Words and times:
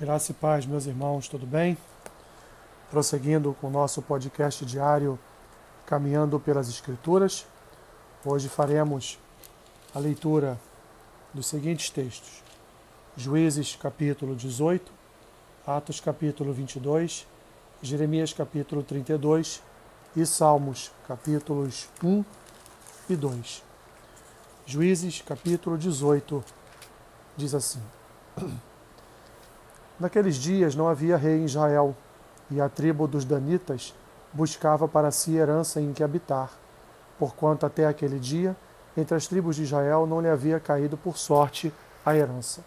Graça 0.00 0.30
e 0.30 0.34
paz, 0.34 0.64
meus 0.64 0.86
irmãos, 0.86 1.26
tudo 1.26 1.44
bem? 1.44 1.76
Prosseguindo 2.88 3.52
com 3.60 3.66
o 3.66 3.70
nosso 3.70 4.00
podcast 4.00 4.64
diário 4.64 5.18
Caminhando 5.84 6.38
pelas 6.38 6.68
Escrituras, 6.68 7.44
hoje 8.24 8.48
faremos 8.48 9.18
a 9.92 9.98
leitura 9.98 10.56
dos 11.34 11.48
seguintes 11.48 11.90
textos: 11.90 12.44
Juízes, 13.16 13.74
capítulo 13.74 14.36
18, 14.36 14.92
Atos, 15.66 15.98
capítulo 15.98 16.52
22, 16.52 17.26
Jeremias, 17.82 18.32
capítulo 18.32 18.84
32 18.84 19.60
e 20.14 20.24
Salmos, 20.24 20.92
capítulos 21.08 21.88
1 22.04 22.24
e 23.10 23.16
2. 23.16 23.64
Juízes, 24.64 25.22
capítulo 25.22 25.76
18, 25.76 26.44
diz 27.36 27.52
assim. 27.52 27.82
Naqueles 30.00 30.36
dias 30.36 30.76
não 30.76 30.88
havia 30.88 31.16
rei 31.16 31.38
em 31.38 31.44
Israel, 31.44 31.94
e 32.50 32.60
a 32.60 32.68
tribo 32.68 33.08
dos 33.08 33.24
Danitas 33.24 33.94
buscava 34.32 34.86
para 34.86 35.10
si 35.10 35.34
herança 35.34 35.80
em 35.80 35.92
que 35.92 36.04
habitar, 36.04 36.50
porquanto 37.18 37.66
até 37.66 37.86
aquele 37.86 38.18
dia, 38.18 38.56
entre 38.96 39.16
as 39.16 39.26
tribos 39.26 39.56
de 39.56 39.64
Israel 39.64 40.06
não 40.06 40.20
lhe 40.20 40.28
havia 40.28 40.60
caído 40.60 40.96
por 40.96 41.18
sorte 41.18 41.72
a 42.06 42.16
herança. 42.16 42.62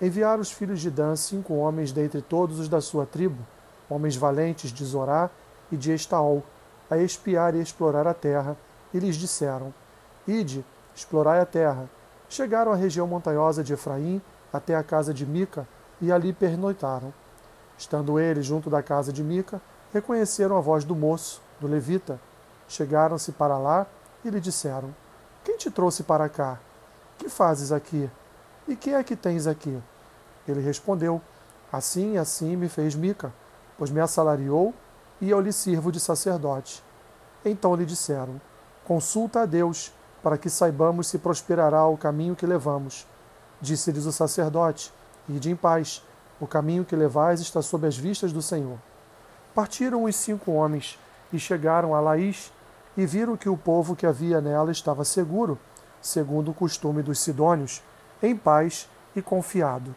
Enviaram 0.00 0.40
os 0.40 0.52
filhos 0.52 0.80
de 0.80 0.90
Dan 0.90 1.16
cinco 1.16 1.54
homens 1.54 1.92
dentre 1.92 2.22
todos 2.22 2.58
os 2.58 2.68
da 2.68 2.80
sua 2.80 3.04
tribo, 3.04 3.44
homens 3.88 4.16
valentes 4.16 4.72
de 4.72 4.84
Zorá 4.84 5.30
e 5.70 5.76
de 5.76 5.92
Estaol, 5.92 6.42
a 6.90 6.98
espiar 6.98 7.54
e 7.54 7.60
explorar 7.60 8.06
a 8.06 8.14
terra, 8.14 8.56
e 8.92 8.98
lhes 8.98 9.16
disseram: 9.16 9.74
Ide, 10.26 10.64
explorai 10.94 11.40
a 11.40 11.46
terra. 11.46 11.88
Chegaram 12.28 12.72
à 12.72 12.76
região 12.76 13.06
montanhosa 13.06 13.62
de 13.62 13.72
Efraim, 13.72 14.20
até 14.52 14.74
a 14.74 14.82
casa 14.82 15.12
de 15.12 15.26
Mica, 15.26 15.66
e 16.00 16.12
ali 16.12 16.32
pernoitaram. 16.32 17.12
Estando 17.76 18.18
eles 18.18 18.46
junto 18.46 18.70
da 18.70 18.82
casa 18.82 19.12
de 19.12 19.22
Mica, 19.22 19.60
reconheceram 19.92 20.56
a 20.56 20.60
voz 20.60 20.84
do 20.84 20.94
moço, 20.94 21.40
do 21.60 21.66
levita. 21.66 22.20
Chegaram-se 22.68 23.32
para 23.32 23.58
lá 23.58 23.86
e 24.24 24.30
lhe 24.30 24.40
disseram: 24.40 24.94
Quem 25.44 25.56
te 25.56 25.70
trouxe 25.70 26.02
para 26.02 26.28
cá? 26.28 26.58
Que 27.18 27.28
fazes 27.28 27.72
aqui? 27.72 28.10
E 28.66 28.74
que 28.74 28.90
é 28.90 29.02
que 29.04 29.16
tens 29.16 29.46
aqui? 29.46 29.80
Ele 30.46 30.60
respondeu: 30.60 31.20
Assim 31.72 32.16
assim 32.16 32.56
me 32.56 32.68
fez 32.68 32.94
Mica, 32.94 33.32
pois 33.76 33.90
me 33.90 34.00
assalariou 34.00 34.72
e 35.20 35.30
eu 35.30 35.40
lhe 35.40 35.52
sirvo 35.52 35.90
de 35.90 36.00
sacerdote. 36.00 36.82
Então 37.44 37.74
lhe 37.74 37.84
disseram: 37.84 38.40
Consulta 38.84 39.42
a 39.42 39.46
Deus, 39.46 39.92
para 40.22 40.38
que 40.38 40.48
saibamos 40.48 41.06
se 41.06 41.18
prosperará 41.18 41.86
o 41.86 41.98
caminho 41.98 42.36
que 42.36 42.46
levamos. 42.46 43.06
Disse-lhes 43.60 44.06
o 44.06 44.12
sacerdote: 44.12 44.92
Ide 45.28 45.50
em 45.50 45.56
paz, 45.56 46.02
o 46.38 46.46
caminho 46.46 46.84
que 46.84 46.94
levais 46.94 47.40
está 47.40 47.62
sob 47.62 47.86
as 47.86 47.96
vistas 47.96 48.32
do 48.32 48.42
Senhor. 48.42 48.78
Partiram 49.54 50.04
os 50.04 50.16
cinco 50.16 50.52
homens 50.52 50.98
e 51.32 51.38
chegaram 51.38 51.94
a 51.94 52.00
Laís 52.00 52.52
e 52.96 53.06
viram 53.06 53.36
que 53.36 53.48
o 53.48 53.56
povo 53.56 53.96
que 53.96 54.06
havia 54.06 54.40
nela 54.40 54.70
estava 54.70 55.04
seguro, 55.04 55.58
segundo 56.00 56.50
o 56.50 56.54
costume 56.54 57.02
dos 57.02 57.18
sidônios, 57.20 57.82
em 58.22 58.36
paz 58.36 58.88
e 59.16 59.22
confiado. 59.22 59.94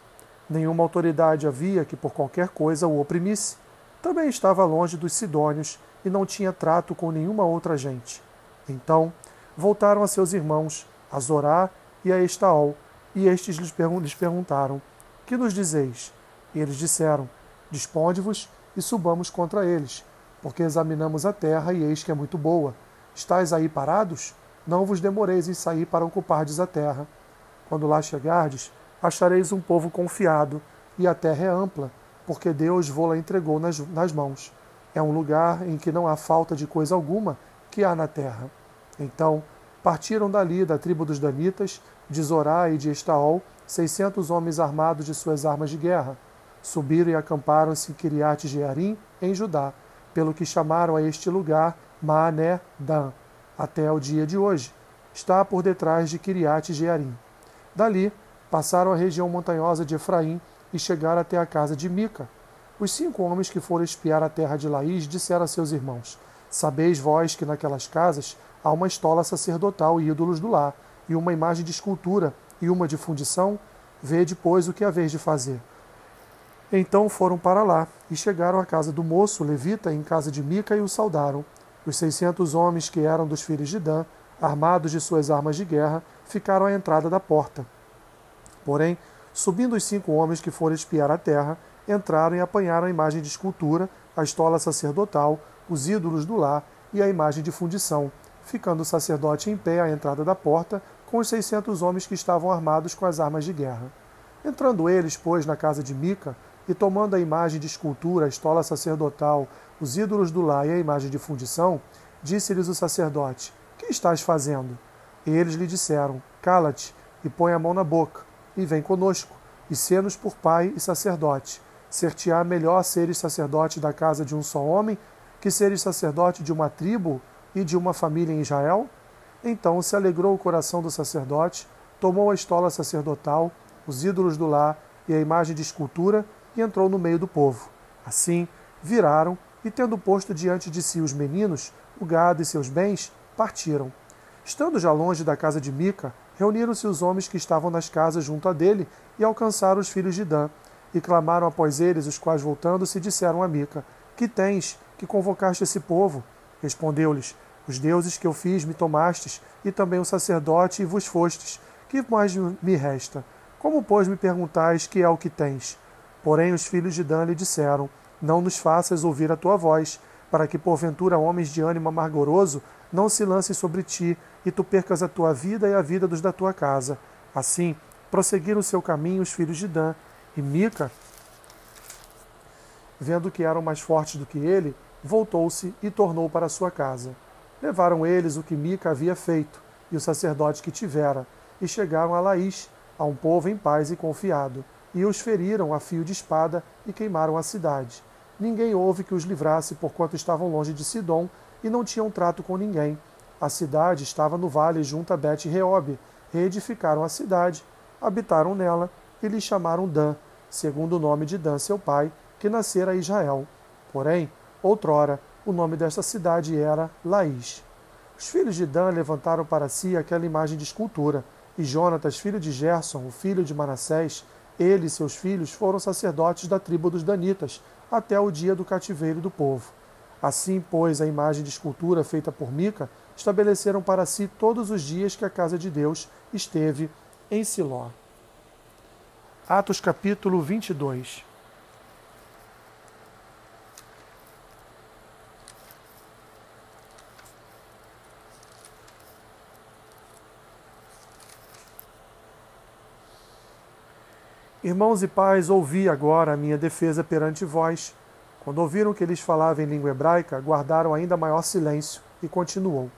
Nenhuma 0.49 0.83
autoridade 0.83 1.45
havia 1.45 1.83
que 1.83 1.95
por 1.95 2.13
qualquer 2.13 2.49
coisa 2.49 2.87
o 2.87 2.99
oprimisse. 2.99 3.57
Também 4.01 4.29
estava 4.29 4.63
longe 4.63 4.95
dos 4.95 5.13
sidônios 5.13 5.77
e 6.05 6.09
não 6.09 6.25
tinha 6.25 6.53
trato 6.53 6.95
com 6.95 7.11
nenhuma 7.11 7.43
outra 7.43 7.75
gente. 7.75 8.21
Então 8.69 9.11
voltaram 9.57 10.03
a 10.03 10.07
seus 10.07 10.33
irmãos, 10.33 10.87
a 11.11 11.19
Zorá 11.19 11.69
e 12.05 12.11
a 12.11 12.21
Estaol, 12.23 12.75
e 13.13 13.27
estes 13.27 13.57
lhes 13.57 13.73
perguntaram: 14.13 14.81
que 15.27 15.37
nos 15.37 15.53
dizeis? 15.53 16.13
E 16.55 16.59
eles 16.59 16.77
disseram: 16.77 17.29
Disponde-vos 17.69 18.49
e 18.75 18.81
subamos 18.81 19.29
contra 19.29 19.65
eles, 19.65 20.03
porque 20.41 20.63
examinamos 20.63 21.25
a 21.25 21.33
terra 21.33 21.73
e 21.73 21.83
eis 21.83 22.03
que 22.03 22.09
é 22.09 22.15
muito 22.15 22.37
boa. 22.37 22.73
Estais 23.13 23.51
aí 23.51 23.67
parados? 23.67 24.33
Não 24.65 24.85
vos 24.85 25.01
demoreis 25.01 25.49
em 25.49 25.53
sair 25.53 25.85
para 25.85 26.05
ocupardes 26.05 26.59
a 26.59 26.65
terra. 26.65 27.05
Quando 27.67 27.85
lá 27.85 28.01
chegardes, 28.01 28.71
achareis 29.03 29.51
um 29.51 29.59
povo 29.59 29.89
confiado, 29.89 30.61
e 30.97 31.05
a 31.05 31.13
terra 31.13 31.45
é 31.45 31.49
ampla, 31.49 31.91
porque 32.25 32.53
Deus 32.53 32.87
vô-la 32.87 33.17
entregou 33.17 33.59
nas, 33.59 33.79
nas 33.79 34.11
mãos. 34.11 34.53
É 34.95 35.01
um 35.01 35.11
lugar 35.11 35.67
em 35.67 35.77
que 35.77 35.91
não 35.91 36.07
há 36.07 36.15
falta 36.15 36.55
de 36.55 36.65
coisa 36.65 36.95
alguma 36.95 37.37
que 37.69 37.83
há 37.83 37.93
na 37.93 38.07
terra. 38.07 38.49
Então 38.97 39.43
partiram 39.83 40.29
dali 40.29 40.65
da 40.65 40.77
tribo 40.77 41.05
dos 41.05 41.19
Danitas, 41.19 41.81
de 42.09 42.21
Zorá 42.21 42.69
e 42.69 42.77
de 42.77 42.89
Estaol, 42.89 43.41
seiscentos 43.65 44.31
homens 44.31 44.59
armados 44.59 45.05
de 45.05 45.13
suas 45.13 45.45
armas 45.45 45.69
de 45.69 45.77
guerra. 45.77 46.17
Subiram 46.61 47.11
e 47.11 47.15
acamparam-se 47.15 47.91
em 47.91 47.95
Kiriat 47.95 48.47
Jearim, 48.47 48.97
em 49.21 49.33
Judá, 49.33 49.73
pelo 50.13 50.33
que 50.33 50.45
chamaram 50.45 50.95
a 50.95 51.01
este 51.01 51.29
lugar 51.29 51.77
Maané 52.01 52.59
Dan, 52.79 53.11
até 53.57 53.91
o 53.91 53.99
dia 53.99 54.25
de 54.25 54.37
hoje. 54.37 54.73
Está 55.13 55.43
por 55.45 55.63
detrás 55.63 56.09
de 56.09 56.19
Kiriat 56.19 56.73
Jearim. 56.73 57.15
Dali, 57.75 58.11
passaram 58.49 58.91
a 58.91 58.95
região 58.95 59.29
montanhosa 59.29 59.85
de 59.85 59.95
Efraim 59.95 60.41
e 60.73 60.79
chegaram 60.79 61.21
até 61.21 61.37
a 61.37 61.45
casa 61.45 61.75
de 61.75 61.89
Mica. 61.89 62.27
Os 62.79 62.91
cinco 62.91 63.23
homens 63.23 63.49
que 63.49 63.59
foram 63.59 63.83
espiar 63.83 64.21
a 64.21 64.29
terra 64.29 64.57
de 64.57 64.67
Laís 64.67 65.07
disseram 65.07 65.43
a 65.43 65.47
seus 65.47 65.71
irmãos: 65.71 66.17
Sabeis 66.49 66.99
vós 66.99 67.35
que 67.35 67.45
naquelas 67.45 67.87
casas 67.87 68.37
há 68.63 68.71
uma 68.71 68.87
estola 68.87 69.23
sacerdotal 69.23 69.99
e 69.99 70.09
ídolos 70.09 70.39
do 70.39 70.49
lar, 70.49 70.73
e 71.09 71.15
uma 71.15 71.33
imagem 71.33 71.63
de 71.63 71.71
escultura 71.71 72.33
e 72.61 72.69
uma 72.69 72.87
de 72.87 72.97
fundição, 72.97 73.57
vê 74.01 74.25
depois 74.25 74.67
o 74.67 74.73
que 74.73 74.83
haveis 74.83 75.11
de 75.11 75.17
fazer. 75.17 75.59
Então 76.71 77.07
foram 77.07 77.37
para 77.37 77.63
lá 77.63 77.87
e 78.11 78.15
chegaram 78.15 78.59
à 78.59 78.65
casa 78.65 78.91
do 78.91 79.03
moço 79.03 79.43
levita 79.43 79.93
em 79.93 80.03
casa 80.03 80.29
de 80.29 80.43
Mica 80.43 80.75
e 80.75 80.81
o 80.81 80.87
saudaram. 80.87 81.45
Os 81.85 81.95
seiscentos 81.95 82.53
homens 82.53 82.89
que 82.89 82.99
eram 82.99 83.25
dos 83.25 83.41
filhos 83.41 83.69
de 83.69 83.79
Dan, 83.79 84.05
armados 84.41 84.91
de 84.91 84.99
suas 84.99 85.31
armas 85.31 85.55
de 85.55 85.63
guerra, 85.63 86.03
ficaram 86.25 86.65
à 86.65 86.73
entrada 86.73 87.09
da 87.09 87.19
porta. 87.19 87.65
Porém, 88.65 88.97
subindo 89.33 89.75
os 89.77 89.83
cinco 89.85 90.11
homens 90.11 90.41
que 90.41 90.51
foram 90.51 90.75
espiar 90.75 91.09
a 91.09 91.17
terra, 91.17 91.57
entraram 91.87 92.35
e 92.35 92.41
apanharam 92.41 92.87
a 92.87 92.89
imagem 92.89 93.21
de 93.21 93.29
escultura, 93.29 93.89
a 94.15 94.23
estola 94.23 94.59
sacerdotal, 94.59 95.39
os 95.69 95.87
ídolos 95.87 96.25
do 96.25 96.35
lar 96.35 96.67
e 96.93 97.01
a 97.01 97.07
imagem 97.07 97.41
de 97.41 97.51
fundição, 97.51 98.11
ficando 98.47 98.81
o 98.81 98.85
sacerdote 98.85 99.51
em 99.51 99.57
pé 99.57 99.81
à 99.81 99.89
entrada 99.89 100.23
da 100.23 100.33
porta, 100.33 100.81
com 101.05 101.17
os 101.17 101.27
seiscentos 101.27 101.81
homens 101.81 102.07
que 102.07 102.13
estavam 102.13 102.51
armados 102.51 102.95
com 102.95 103.05
as 103.05 103.19
armas 103.19 103.45
de 103.45 103.53
guerra. 103.53 103.91
Entrando 104.43 104.89
eles, 104.89 105.17
pois, 105.17 105.45
na 105.45 105.55
casa 105.55 105.83
de 105.83 105.93
Mica, 105.93 106.35
e 106.67 106.73
tomando 106.73 107.15
a 107.15 107.19
imagem 107.19 107.59
de 107.59 107.67
escultura, 107.67 108.25
a 108.25 108.29
estola 108.29 108.63
sacerdotal, 108.63 109.47
os 109.79 109.97
ídolos 109.97 110.31
do 110.31 110.41
lar 110.41 110.65
e 110.67 110.71
a 110.71 110.77
imagem 110.77 111.09
de 111.09 111.17
fundição, 111.17 111.81
disse-lhes 112.23 112.67
o 112.67 112.75
sacerdote: 112.75 113.53
Que 113.77 113.87
estás 113.87 114.21
fazendo? 114.21 114.77
E 115.25 115.29
eles 115.29 115.55
lhe 115.55 115.67
disseram: 115.67 116.21
Cala-te 116.41 116.95
e 117.23 117.29
põe 117.29 117.53
a 117.53 117.59
mão 117.59 117.73
na 117.73 117.83
boca, 117.83 118.21
e 118.55 118.65
vem 118.65 118.81
conosco, 118.81 119.35
e 119.69 119.75
sê-nos 119.75 120.15
por 120.15 120.35
pai 120.35 120.73
e 120.75 120.79
sacerdote. 120.79 121.61
Ser-te-á 121.89 122.43
melhor 122.43 122.83
seres 122.83 123.17
sacerdote 123.17 123.79
da 123.79 123.93
casa 123.93 124.25
de 124.25 124.35
um 124.35 124.43
só 124.43 124.63
homem 124.63 124.97
que 125.39 125.49
seres 125.49 125.81
sacerdote 125.81 126.43
de 126.43 126.51
uma 126.51 126.69
tribo 126.69 127.21
e 127.57 127.63
de 127.63 127.75
uma 127.75 127.93
família 127.93 128.33
em 128.33 128.41
Israel? 128.41 128.87
Então 129.43 129.81
se 129.81 129.95
alegrou 129.95 130.33
o 130.33 130.37
coração 130.37 130.81
do 130.81 130.91
sacerdote, 130.91 131.67
tomou 131.99 132.29
a 132.29 132.35
estola 132.35 132.69
sacerdotal, 132.69 133.51
os 133.87 134.03
ídolos 134.03 134.37
do 134.37 134.45
lar 134.45 134.77
e 135.07 135.13
a 135.13 135.19
imagem 135.19 135.55
de 135.55 135.61
escultura 135.61 136.25
e 136.55 136.61
entrou 136.61 136.89
no 136.89 136.99
meio 136.99 137.17
do 137.17 137.27
povo. 137.27 137.69
Assim, 138.05 138.47
viraram 138.81 139.37
e, 139.63 139.71
tendo 139.71 139.97
posto 139.97 140.33
diante 140.33 140.69
de 140.69 140.81
si 140.81 141.01
os 141.01 141.13
meninos, 141.13 141.73
o 141.99 142.05
gado 142.05 142.41
e 142.41 142.45
seus 142.45 142.69
bens, 142.69 143.11
partiram. 143.35 143.91
Estando 144.45 144.79
já 144.79 144.91
longe 144.91 145.23
da 145.23 145.35
casa 145.35 145.59
de 145.59 145.71
Mica, 145.71 146.13
reuniram-se 146.37 146.87
os 146.87 147.01
homens 147.01 147.27
que 147.27 147.37
estavam 147.37 147.69
nas 147.69 147.89
casas 147.89 148.23
junto 148.23 148.47
a 148.47 148.53
dele 148.53 148.87
e 149.19 149.23
alcançaram 149.23 149.81
os 149.81 149.89
filhos 149.89 150.15
de 150.15 150.23
Dan. 150.23 150.49
E 150.93 151.01
clamaram 151.01 151.47
após 151.47 151.81
eles, 151.81 152.07
os 152.07 152.17
quais, 152.17 152.41
voltando-se, 152.41 152.99
disseram 152.99 153.43
a 153.43 153.47
Mica: 153.47 153.83
Que 154.15 154.27
tens, 154.27 154.79
que 154.97 155.05
convocaste 155.05 155.63
esse 155.63 155.81
povo? 155.81 156.23
Respondeu-lhes: 156.61 157.35
os 157.67 157.79
deuses 157.79 158.17
que 158.17 158.25
eu 158.25 158.33
fiz 158.33 158.63
me 158.63 158.73
tomastes, 158.73 159.41
e 159.63 159.71
também 159.71 159.99
o 159.99 160.05
sacerdote 160.05 160.81
e 160.81 160.85
vos 160.85 161.05
fostes. 161.05 161.59
Que 161.89 162.03
mais 162.09 162.35
me 162.35 162.75
resta? 162.75 163.23
Como, 163.59 163.83
pois, 163.83 164.07
me 164.07 164.15
perguntais 164.15 164.87
que 164.87 165.01
é 165.01 165.09
o 165.09 165.17
que 165.17 165.29
tens? 165.29 165.77
Porém, 166.23 166.53
os 166.53 166.65
filhos 166.65 166.95
de 166.95 167.03
Dan 167.03 167.25
lhe 167.25 167.35
disseram: 167.35 167.89
Não 168.21 168.41
nos 168.41 168.57
faças 168.57 169.03
ouvir 169.03 169.31
a 169.31 169.37
tua 169.37 169.57
voz, 169.57 169.99
para 170.29 170.47
que, 170.47 170.57
porventura, 170.57 171.17
homens 171.17 171.49
de 171.49 171.61
ânimo 171.61 171.89
amargoroso 171.89 172.61
não 172.91 173.09
se 173.09 173.25
lancem 173.25 173.53
sobre 173.53 173.83
ti, 173.83 174.17
e 174.45 174.51
tu 174.51 174.63
percas 174.63 175.03
a 175.03 175.07
tua 175.07 175.33
vida 175.33 175.67
e 175.67 175.73
a 175.73 175.81
vida 175.81 176.07
dos 176.07 176.21
da 176.21 176.31
tua 176.31 176.53
casa. 176.53 176.97
Assim, 177.33 177.75
prosseguiram 178.09 178.61
seu 178.61 178.81
caminho 178.81 179.21
os 179.21 179.31
filhos 179.31 179.57
de 179.57 179.67
Dan, 179.67 179.93
e 180.35 180.41
Mica, 180.41 180.91
vendo 182.99 183.31
que 183.31 183.43
eram 183.43 183.61
mais 183.61 183.79
fortes 183.79 184.15
do 184.15 184.25
que 184.25 184.39
ele, 184.39 184.75
voltou-se 185.03 185.73
e 185.81 185.89
tornou 185.89 186.29
para 186.29 186.49
sua 186.49 186.71
casa. 186.71 187.15
Levaram 187.61 188.05
eles 188.05 188.37
o 188.37 188.43
que 188.43 188.55
Mica 188.55 188.91
havia 188.91 189.15
feito 189.15 189.61
e 189.91 189.95
o 189.95 189.99
sacerdote 189.99 190.61
que 190.61 190.71
tivera, 190.71 191.25
e 191.61 191.67
chegaram 191.67 192.13
a 192.13 192.19
Laís, 192.19 192.69
a 192.99 193.03
um 193.03 193.15
povo 193.15 193.49
em 193.49 193.57
paz 193.57 193.91
e 193.91 193.95
confiado. 193.95 194.63
e 194.93 195.05
os 195.05 195.19
feriram 195.19 195.73
a 195.73 195.79
fio 195.79 196.03
de 196.03 196.11
espada 196.11 196.63
e 196.85 196.91
queimaram 196.91 197.37
a 197.37 197.43
cidade. 197.43 198.03
Ninguém 198.39 198.73
houve 198.73 199.03
que 199.03 199.13
os 199.13 199.23
livrasse, 199.23 199.75
porquanto 199.75 200.15
estavam 200.15 200.51
longe 200.51 200.73
de 200.73 200.83
Sidom 200.83 201.29
e 201.63 201.69
não 201.69 201.83
tinham 201.83 202.09
trato 202.09 202.41
com 202.41 202.57
ninguém. 202.57 202.97
A 203.39 203.47
cidade 203.47 204.03
estava 204.03 204.37
no 204.37 204.49
vale 204.49 204.83
junto 204.83 205.13
a 205.13 205.17
Bet-Reob. 205.17 205.99
Reedificaram 206.33 207.03
a 207.03 207.09
cidade, 207.09 207.63
habitaram 208.01 208.55
nela 208.55 208.89
e 209.21 209.27
lhe 209.27 209.39
chamaram 209.39 209.87
Dan, 209.87 210.15
segundo 210.49 210.97
o 210.97 210.99
nome 210.99 211.25
de 211.25 211.37
Dan, 211.37 211.59
seu 211.59 211.77
pai, 211.77 212.11
que 212.39 212.49
nascera 212.49 212.95
Israel. 212.95 213.47
Porém, 213.93 214.31
outrora, 214.61 215.19
o 215.49 215.53
nome 215.53 215.77
desta 215.77 216.01
cidade 216.01 216.57
era 216.57 216.91
Laís. 217.05 217.63
Os 218.19 218.27
filhos 218.27 218.55
de 218.55 218.65
Dan 218.65 218.89
levantaram 218.89 219.45
para 219.45 219.69
si 219.69 219.95
aquela 219.95 220.25
imagem 220.25 220.57
de 220.57 220.63
escultura, 220.65 221.23
e 221.57 221.63
Jonatas, 221.63 222.19
filho 222.19 222.39
de 222.39 222.51
Gerson, 222.51 223.07
o 223.07 223.11
filho 223.11 223.43
de 223.43 223.53
Manassés, 223.53 224.25
ele 224.59 224.87
e 224.87 224.89
seus 224.89 225.15
filhos 225.15 225.53
foram 225.53 225.79
sacerdotes 225.79 226.47
da 226.47 226.59
tribo 226.59 226.89
dos 226.89 227.01
Danitas, 227.01 227.61
até 227.89 228.19
o 228.19 228.29
dia 228.29 228.53
do 228.53 228.65
cativeiro 228.65 229.21
do 229.21 229.31
povo. 229.31 229.71
Assim, 230.21 230.63
pois, 230.69 230.99
a 230.99 231.05
imagem 231.05 231.43
de 231.43 231.49
escultura 231.49 232.03
feita 232.03 232.31
por 232.31 232.51
Mica 232.51 232.89
estabeleceram 233.15 233.81
para 233.81 234.05
si 234.05 234.27
todos 234.27 234.69
os 234.69 234.81
dias 234.81 235.15
que 235.15 235.23
a 235.23 235.29
casa 235.29 235.57
de 235.57 235.69
Deus 235.69 236.09
esteve 236.33 236.89
em 237.31 237.43
Siló. 237.43 237.87
Atos 239.47 239.79
capítulo 239.79 240.41
22 240.41 241.26
Irmãos 254.67 255.01
e 255.01 255.07
pais, 255.07 255.49
ouvi 255.49 255.87
agora 255.87 256.33
a 256.33 256.35
minha 256.35 256.57
defesa 256.57 257.01
perante 257.01 257.45
vós. 257.45 257.95
Quando 258.43 258.57
ouviram 258.57 258.93
que 258.93 259.01
eles 259.01 259.21
falavam 259.21 259.63
em 259.63 259.67
língua 259.69 259.91
hebraica, 259.91 260.41
guardaram 260.41 260.93
ainda 260.93 261.15
maior 261.15 261.41
silêncio 261.41 262.01
e 262.21 262.27
continuou. 262.27 262.91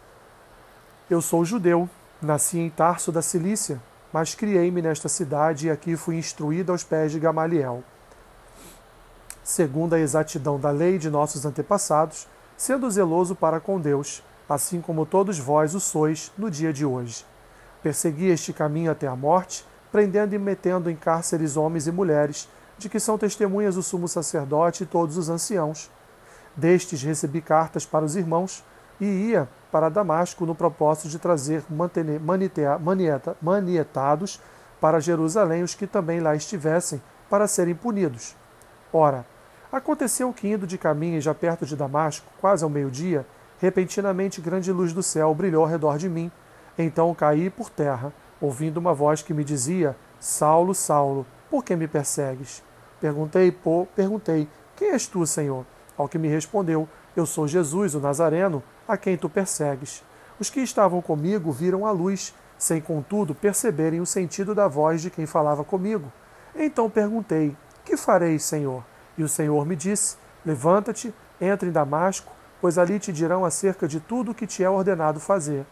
Eu 1.07 1.21
sou 1.21 1.45
judeu, 1.45 1.88
nasci 2.19 2.57
em 2.57 2.71
Tarso 2.71 3.12
da 3.12 3.21
Cilícia, 3.21 3.80
mas 4.12 4.33
criei-me 4.33 4.81
nesta 4.81 5.07
cidade 5.07 5.68
e 5.68 5.69
aqui 5.69 5.95
fui 5.95 6.16
instruído 6.18 6.71
aos 6.71 6.83
pés 6.83 7.12
de 7.12 7.19
Gamaliel. 7.19 7.83
Segundo 9.44 9.94
a 9.94 10.00
exatidão 10.00 10.60
da 10.60 10.71
lei 10.71 10.98
de 10.98 11.07
nossos 11.07 11.45
antepassados, 11.45 12.27
sendo 12.57 12.89
zeloso 12.89 13.36
para 13.36 13.60
com 13.60 13.80
Deus, 13.80 14.24
assim 14.50 14.81
como 14.81 15.06
todos 15.06 15.38
vós 15.38 15.75
o 15.75 15.80
sois 15.80 16.31
no 16.36 16.50
dia 16.50 16.74
de 16.74 16.83
hoje. 16.83 17.24
Persegui 17.83 18.30
este 18.30 18.54
caminho 18.54 18.92
até 18.92 19.06
a 19.06 19.16
morte 19.16 19.63
prendendo 19.91 20.33
e 20.33 20.39
metendo 20.39 20.89
em 20.89 20.95
cárceres 20.95 21.57
homens 21.57 21.88
e 21.88 21.91
mulheres, 21.91 22.50
de 22.77 22.88
que 22.88 23.00
são 23.00 23.18
testemunhas 23.18 23.75
o 23.75 23.83
sumo 23.83 24.07
sacerdote 24.07 24.83
e 24.83 24.86
todos 24.86 25.18
os 25.18 25.30
anciãos. 25.30 25.91
Destes 26.56 27.03
recebi 27.03 27.41
cartas 27.41 27.86
para 27.86 28.06
os 28.06 28.15
irmãos 28.15 28.63
e 29.00 29.06
ia 29.06 29.47
para 29.71 29.89
Damasco 29.89 30.45
no 30.45 30.56
propósito 30.56 31.09
de 31.09 31.19
trazer 31.19 31.63
manietados 33.41 34.41
para 34.80 35.00
Jerusalém 35.00 35.63
os 35.63 35.75
que 35.75 35.86
também 35.86 36.19
lá 36.19 36.35
estivessem, 36.35 37.01
para 37.30 37.47
serem 37.47 37.75
punidos. 37.75 38.35
Ora, 38.92 39.25
aconteceu 39.71 40.33
que, 40.33 40.47
indo 40.47 40.65
de 40.65 40.77
caminho 40.77 41.21
já 41.21 41.33
perto 41.33 41.65
de 41.65 41.75
Damasco, 41.75 42.25
quase 42.42 42.63
ao 42.63 42.69
meio-dia, 42.69 43.25
repentinamente 43.59 44.42
grande 44.42 44.71
luz 44.71 44.94
do 44.94 45.03
céu 45.03 45.35
brilhou 45.35 45.63
ao 45.63 45.69
redor 45.69 45.97
de 45.97 46.09
mim. 46.09 46.31
Então 46.77 47.13
caí 47.13 47.50
por 47.50 47.69
terra 47.69 48.12
ouvindo 48.41 48.77
uma 48.77 48.94
voz 48.94 49.21
que 49.21 49.33
me 49.33 49.44
dizia: 49.44 49.95
Saulo, 50.19 50.74
Saulo, 50.74 51.25
por 51.50 51.63
que 51.63 51.75
me 51.75 51.88
persegues? 51.88 52.63
Perguntei, 53.00 53.51
pô, 53.51 53.88
perguntei: 53.95 54.47
Quem 54.75 54.89
és 54.89 55.07
tu, 55.07 55.25
Senhor? 55.25 55.65
Ao 55.97 56.07
que 56.07 56.18
me 56.18 56.27
respondeu: 56.27 56.88
Eu 57.15 57.25
sou 57.25 57.47
Jesus, 57.47 57.95
o 57.95 58.00
Nazareno, 58.00 58.62
a 58.88 58.97
quem 58.97 59.18
tu 59.18 59.30
persegues. 59.30 60.03
Os 60.39 60.50
que 60.50 60.62
estavam 60.62 61.01
comigo 61.01 61.51
viram 61.51 61.86
a 61.86 61.91
luz, 61.91 62.33
sem 62.57 62.81
contudo 62.81 63.36
perceberem 63.36 64.00
o 64.00 64.06
sentido 64.06 64.56
da 64.56 64.68
voz 64.68 65.01
de 65.01 65.09
quem 65.09 65.25
falava 65.25 65.63
comigo. 65.63 66.12
Então 66.56 66.89
perguntei: 66.89 67.56
Que 67.83 67.97
farei, 67.97 68.39
Senhor? 68.39 68.83
E 69.18 69.24
o 69.24 69.30
Senhor 69.30 69.65
me 69.65 69.75
disse: 69.75 70.18
Levanta-te, 70.45 71.13
entra 71.39 71.68
em 71.68 71.71
Damasco, 71.71 72.31
pois 72.62 72.77
ali 72.77 73.00
te 73.00 73.12
dirão 73.12 73.44
acerca 73.44 73.88
de 73.88 74.00
tudo 74.00 74.31
o 74.31 74.35
que 74.35 74.47
te 74.47 74.63
é 74.63 74.69
ordenado 74.69 75.19
fazer. 75.19 75.65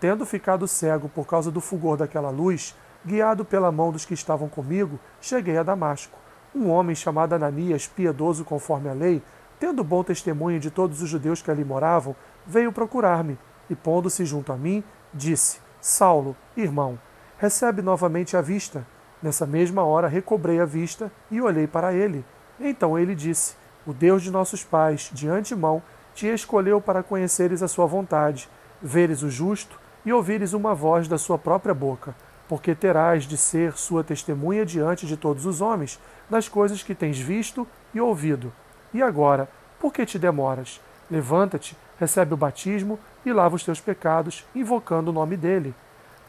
Tendo 0.00 0.24
ficado 0.24 0.68
cego 0.68 1.08
por 1.08 1.26
causa 1.26 1.50
do 1.50 1.60
fulgor 1.60 1.96
daquela 1.96 2.30
luz, 2.30 2.76
guiado 3.04 3.44
pela 3.44 3.72
mão 3.72 3.90
dos 3.90 4.04
que 4.04 4.14
estavam 4.14 4.48
comigo, 4.48 4.98
cheguei 5.20 5.58
a 5.58 5.62
Damasco. 5.62 6.16
Um 6.54 6.70
homem 6.70 6.94
chamado 6.94 7.34
Ananias, 7.34 7.86
piedoso 7.86 8.44
conforme 8.44 8.88
a 8.88 8.92
lei, 8.92 9.22
tendo 9.58 9.82
bom 9.82 10.04
testemunho 10.04 10.60
de 10.60 10.70
todos 10.70 11.02
os 11.02 11.08
judeus 11.08 11.42
que 11.42 11.50
ali 11.50 11.64
moravam, 11.64 12.14
veio 12.46 12.72
procurar-me 12.72 13.36
e, 13.68 13.74
pondo-se 13.74 14.24
junto 14.24 14.52
a 14.52 14.56
mim, 14.56 14.84
disse: 15.12 15.58
Saulo, 15.80 16.36
irmão, 16.56 16.98
recebe 17.36 17.82
novamente 17.82 18.36
a 18.36 18.40
vista. 18.40 18.86
Nessa 19.20 19.46
mesma 19.46 19.82
hora 19.82 20.06
recobrei 20.06 20.60
a 20.60 20.64
vista 20.64 21.10
e 21.28 21.40
olhei 21.40 21.66
para 21.66 21.92
ele. 21.92 22.24
Então 22.60 22.96
ele 22.96 23.16
disse: 23.16 23.56
O 23.84 23.92
Deus 23.92 24.22
de 24.22 24.30
nossos 24.30 24.62
pais, 24.62 25.10
de 25.12 25.28
antemão, 25.28 25.82
te 26.14 26.28
escolheu 26.28 26.80
para 26.80 27.02
conheceres 27.02 27.64
a 27.64 27.68
sua 27.68 27.86
vontade, 27.86 28.48
veres 28.80 29.22
o 29.22 29.30
justo 29.30 29.78
e 30.08 30.12
ouvires 30.12 30.54
uma 30.54 30.74
voz 30.74 31.06
da 31.06 31.18
sua 31.18 31.36
própria 31.36 31.74
boca, 31.74 32.14
porque 32.48 32.74
terás 32.74 33.24
de 33.24 33.36
ser 33.36 33.76
sua 33.76 34.02
testemunha 34.02 34.64
diante 34.64 35.06
de 35.06 35.18
todos 35.18 35.44
os 35.44 35.60
homens 35.60 36.00
das 36.30 36.48
coisas 36.48 36.82
que 36.82 36.94
tens 36.94 37.18
visto 37.18 37.68
e 37.92 38.00
ouvido. 38.00 38.50
E 38.94 39.02
agora, 39.02 39.50
por 39.78 39.92
que 39.92 40.06
te 40.06 40.18
demoras? 40.18 40.80
Levanta-te, 41.10 41.76
recebe 42.00 42.32
o 42.32 42.38
batismo 42.38 42.98
e 43.22 43.34
lava 43.34 43.54
os 43.54 43.62
teus 43.62 43.80
pecados, 43.80 44.46
invocando 44.54 45.10
o 45.10 45.12
nome 45.12 45.36
dele. 45.36 45.74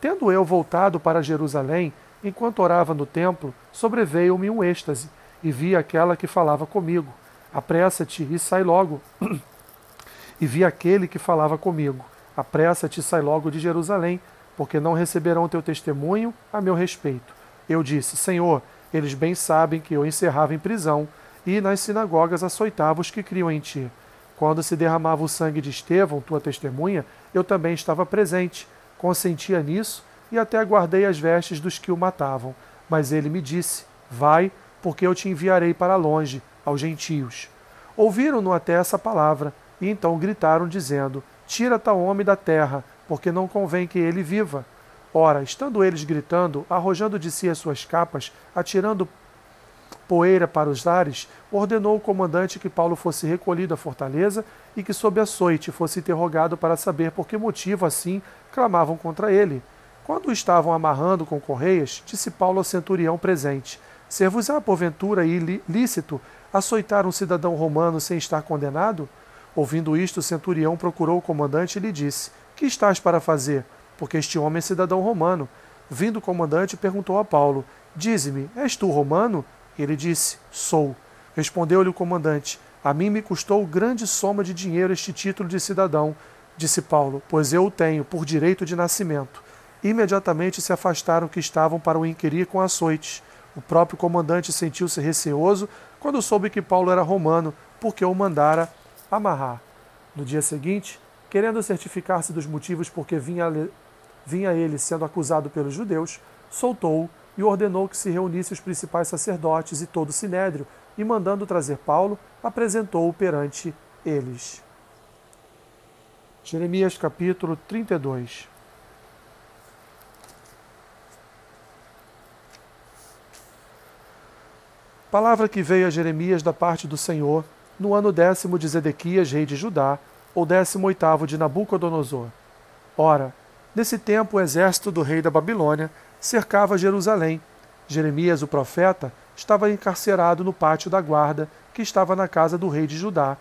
Tendo 0.02 0.30
eu 0.30 0.44
voltado 0.44 1.00
para 1.00 1.24
Jerusalém, 1.24 1.94
enquanto 2.22 2.60
orava 2.60 2.94
no 2.94 3.06
templo, 3.06 3.56
sobreveio-me 3.72 4.50
um 4.50 4.62
êxtase, 4.62 5.10
e 5.42 5.54
vi 5.54 5.74
aquela 5.74 6.18
que 6.18 6.28
falava 6.28 6.66
comigo. 6.66 7.08
Apressa-te 7.54 8.28
e 8.30 8.38
sai 8.38 8.62
logo. 8.62 9.02
e 10.42 10.46
vi 10.46 10.66
aquele 10.66 11.08
que 11.08 11.18
falava 11.18 11.58
comigo. 11.58 12.04
Apressa-te 12.39 13.01
e 13.01 13.03
sai 13.03 13.21
logo 13.21 13.51
de 13.51 13.59
Jerusalém, 13.59 14.19
porque 14.56 14.80
não 14.80 14.94
receberão 14.94 15.50
teu 15.50 15.62
testemunho 15.62 16.33
a 16.53 16.62
meu 16.62 16.74
respeito. 16.74 17.33
Eu 17.68 17.83
disse: 17.83 18.15
Senhor, 18.15 18.62
eles 18.94 19.13
bem 19.13 19.36
sabem 19.36 19.81
que 19.81 19.94
eu 19.94 20.06
encerrava 20.06 20.53
em 20.53 20.59
prisão 20.59 21.06
e 21.45 21.59
nas 21.59 21.81
sinagogas 21.81 22.42
açoitava 22.42 23.02
os 23.02 23.11
que 23.11 23.21
criam 23.21 23.52
em 23.52 23.59
ti. 23.59 23.92
Quando 24.37 24.64
se 24.64 24.78
derramava 24.78 25.21
o 25.21 25.28
sangue 25.28 25.59
de 25.59 25.69
Estevão, 25.69 26.21
tua 26.21 26.40
testemunha, 26.40 27.06
eu 27.33 27.44
também 27.44 27.73
estava 27.73 28.06
presente, 28.06 28.66
consentia 28.97 29.61
nisso 29.61 30.02
e 30.31 30.40
até 30.40 30.64
guardei 30.64 31.06
as 31.06 31.19
vestes 31.19 31.59
dos 31.59 31.78
que 31.78 31.92
o 31.92 31.97
matavam. 31.97 32.56
Mas 32.90 33.11
ele 33.11 33.30
me 33.30 33.42
disse: 33.42 33.83
Vai, 34.09 34.49
porque 34.81 35.06
eu 35.06 35.14
te 35.14 35.28
enviarei 35.28 35.73
para 35.73 35.97
longe, 35.97 36.42
aos 36.66 36.80
gentios. 36.80 37.49
Ouviram-no 37.97 38.54
até 38.54 38.73
essa 38.73 38.97
palavra, 38.97 39.54
e 39.81 39.90
então 39.90 40.18
gritaram, 40.18 40.69
dizendo: 40.69 41.21
Tira 41.49 41.79
tal 41.79 41.99
homem 41.99 42.23
da 42.23 42.35
terra, 42.35 42.83
porque 43.07 43.31
não 43.31 43.47
convém 43.47 43.87
que 43.87 43.97
ele 43.97 44.21
viva. 44.21 44.63
Ora, 45.11 45.41
estando 45.41 45.83
eles 45.83 46.03
gritando, 46.03 46.63
arrojando 46.69 47.18
de 47.18 47.31
si 47.31 47.49
as 47.49 47.57
suas 47.57 47.83
capas, 47.83 48.31
atirando 48.56 49.09
poeira 50.07 50.47
para 50.47 50.69
os 50.69 50.85
ares, 50.85 51.27
ordenou 51.51 51.97
o 51.97 51.99
comandante 51.99 52.59
que 52.59 52.69
Paulo 52.69 52.95
fosse 52.95 53.25
recolhido 53.25 53.73
à 53.73 53.77
fortaleza 53.77 54.45
e 54.77 54.83
que, 54.83 54.94
sob 54.94 55.19
açoite, 55.19 55.71
fosse 55.71 55.97
interrogado 55.97 56.56
para 56.56 56.77
saber 56.77 57.09
por 57.09 57.27
que 57.27 57.35
motivo 57.35 57.83
assim 57.83 58.21
clamavam 58.53 58.95
contra 58.95 59.33
ele. 59.33 59.59
Quando 60.06 60.27
o 60.27 60.31
estavam 60.31 60.71
amarrando 60.71 61.25
com 61.25 61.39
correias, 61.39 62.03
disse 62.06 62.29
Paulo 62.29 62.59
ao 62.59 62.63
centurião 62.63 63.18
presente: 63.18 63.81
Ser-vos-á, 64.07 64.61
porventura, 64.61 65.25
ilícito 65.25 66.21
açoitar 66.53 67.07
um 67.07 67.11
cidadão 67.11 67.56
romano 67.56 67.99
sem 67.99 68.19
estar 68.19 68.44
condenado? 68.44 69.09
Ouvindo 69.56 69.97
isto, 69.97 70.18
o 70.18 70.23
centurião 70.23 70.77
procurou 70.77 71.18
o 71.18 71.21
comandante 71.21 71.77
e 71.77 71.81
lhe 71.81 71.91
disse: 71.91 72.31
Que 72.56 72.65
estás 72.65 72.99
para 72.99 73.19
fazer? 73.19 73.65
Porque 73.97 74.18
este 74.18 74.37
homem 74.37 74.59
é 74.59 74.61
cidadão 74.61 75.01
romano. 75.01 75.49
Vindo 75.89 76.18
o 76.18 76.21
comandante, 76.21 76.77
perguntou 76.77 77.18
a 77.18 77.25
Paulo: 77.25 77.65
Dize-me, 77.95 78.49
és 78.56 78.75
tu 78.75 78.89
romano? 78.89 79.44
Ele 79.77 79.95
disse: 79.95 80.37
Sou. 80.51 80.95
Respondeu-lhe 81.35 81.89
o 81.89 81.94
comandante: 81.94 82.59
A 82.83 82.94
mim 82.94 83.09
me 83.09 83.21
custou 83.21 83.65
grande 83.65 84.06
soma 84.06 84.44
de 84.44 84.53
dinheiro 84.53 84.94
este 84.94 85.11
título 85.11 85.49
de 85.49 85.59
cidadão, 85.59 86.15
disse 86.56 86.81
Paulo, 86.81 87.23
pois 87.29 87.53
eu 87.53 87.65
o 87.65 87.71
tenho 87.71 88.03
por 88.03 88.25
direito 88.25 88.65
de 88.65 88.75
nascimento. 88.75 89.41
Imediatamente 89.81 90.61
se 90.61 90.73
afastaram 90.73 91.29
que 91.29 91.39
estavam 91.39 91.79
para 91.79 91.97
o 91.97 92.06
inquirir 92.06 92.45
com 92.45 92.59
açoites. 92.59 93.23
O 93.56 93.61
próprio 93.61 93.97
comandante 93.97 94.51
sentiu-se 94.51 94.99
receoso 94.99 95.68
quando 95.99 96.21
soube 96.21 96.49
que 96.49 96.61
Paulo 96.61 96.91
era 96.91 97.01
romano, 97.01 97.53
porque 97.79 98.03
o 98.03 98.13
mandara 98.13 98.69
amarrar. 99.09 99.61
No 100.16 100.25
dia 100.25 100.42
seguinte, 100.42 100.99
querendo 101.30 101.61
certificar-se 101.61 102.33
dos 102.33 102.45
motivos 102.45 102.89
por 102.89 103.06
que 103.06 103.18
vinha, 103.18 103.69
vinha 104.25 104.54
ele 104.54 104.78
sendo 104.78 105.06
acusado 105.06 105.49
pelos 105.49 105.73
judeus, 105.73 106.19
soltou-o 106.49 107.09
e 107.37 107.44
ordenou 107.44 107.87
que 107.87 107.97
se 107.97 108.09
reunissem 108.09 108.54
os 108.54 108.59
principais 108.59 109.07
sacerdotes 109.07 109.81
e 109.81 109.87
todo 109.87 110.09
o 110.09 110.13
sinédrio, 110.13 110.68
e 110.97 111.04
mandando 111.04 111.45
trazer 111.45 111.78
Paulo, 111.78 112.19
apresentou-o 112.44 113.13
perante 113.13 113.73
eles. 114.06 114.61
Jeremias 116.44 116.97
capítulo 116.97 117.56
32 117.68 118.47
Palavra 125.11 125.49
que 125.49 125.63
veio 125.63 125.87
a 125.87 125.89
Jeremias 125.89 126.44
da 126.44 126.54
parte 126.54 126.87
do 126.87 126.95
Senhor, 126.95 127.44
no 127.80 127.94
ano 127.94 128.12
décimo 128.12 128.59
de 128.59 128.68
Zedequias, 128.68 129.31
rei 129.31 129.45
de 129.45 129.56
Judá, 129.56 129.98
ou 130.36 130.45
décimo 130.45 130.88
oitavo 130.88 131.26
de 131.26 131.38
Nabucodonosor. 131.38 132.28
Ora, 132.98 133.33
nesse 133.76 133.98
tempo 133.98 134.38
o 134.38 134.42
exército 134.42 134.92
do 134.92 135.02
rei 135.02 135.21
da 135.21 135.31
Babilônia 135.31 135.90
cercava 136.19 136.78
Jerusalém. 136.78 137.42
Jeremias, 137.88 138.42
o 138.44 138.48
profeta, 138.48 139.12
estava 139.36 139.71
encarcerado 139.71 140.44
no 140.44 140.54
pátio 140.54 140.92
da 140.92 141.00
guarda, 141.02 141.50
que 141.74 141.81
estava 141.81 142.16
na 142.16 142.28
casa 142.28 142.57
do 142.57 142.68
rei 142.68 142.86
de 142.86 142.98
Judá. 142.98 143.38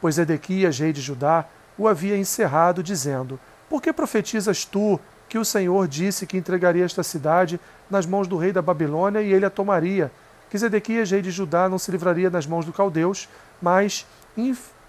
Pois 0.00 0.18
Edequias, 0.18 0.78
rei 0.78 0.92
de 0.92 1.00
Judá, 1.00 1.46
o 1.76 1.88
havia 1.88 2.16
encerrado, 2.16 2.82
dizendo: 2.82 3.40
Por 3.68 3.82
que 3.82 3.92
profetizas 3.92 4.64
tu 4.64 5.00
que 5.28 5.38
o 5.38 5.44
Senhor 5.44 5.88
disse 5.88 6.26
que 6.26 6.36
entregaria 6.36 6.84
esta 6.84 7.02
cidade 7.02 7.58
nas 7.90 8.06
mãos 8.06 8.28
do 8.28 8.36
rei 8.36 8.52
da 8.52 8.62
Babilônia 8.62 9.20
e 9.20 9.32
ele 9.32 9.46
a 9.46 9.50
tomaria? 9.50 10.12
Que 10.50 10.56
Zedequias, 10.56 11.10
rei 11.10 11.20
de 11.20 11.30
Judá, 11.30 11.68
não 11.68 11.78
se 11.78 11.90
livraria 11.90 12.30
das 12.30 12.46
mãos 12.46 12.64
do 12.64 12.72
caldeus, 12.72 13.28
mas 13.60 14.06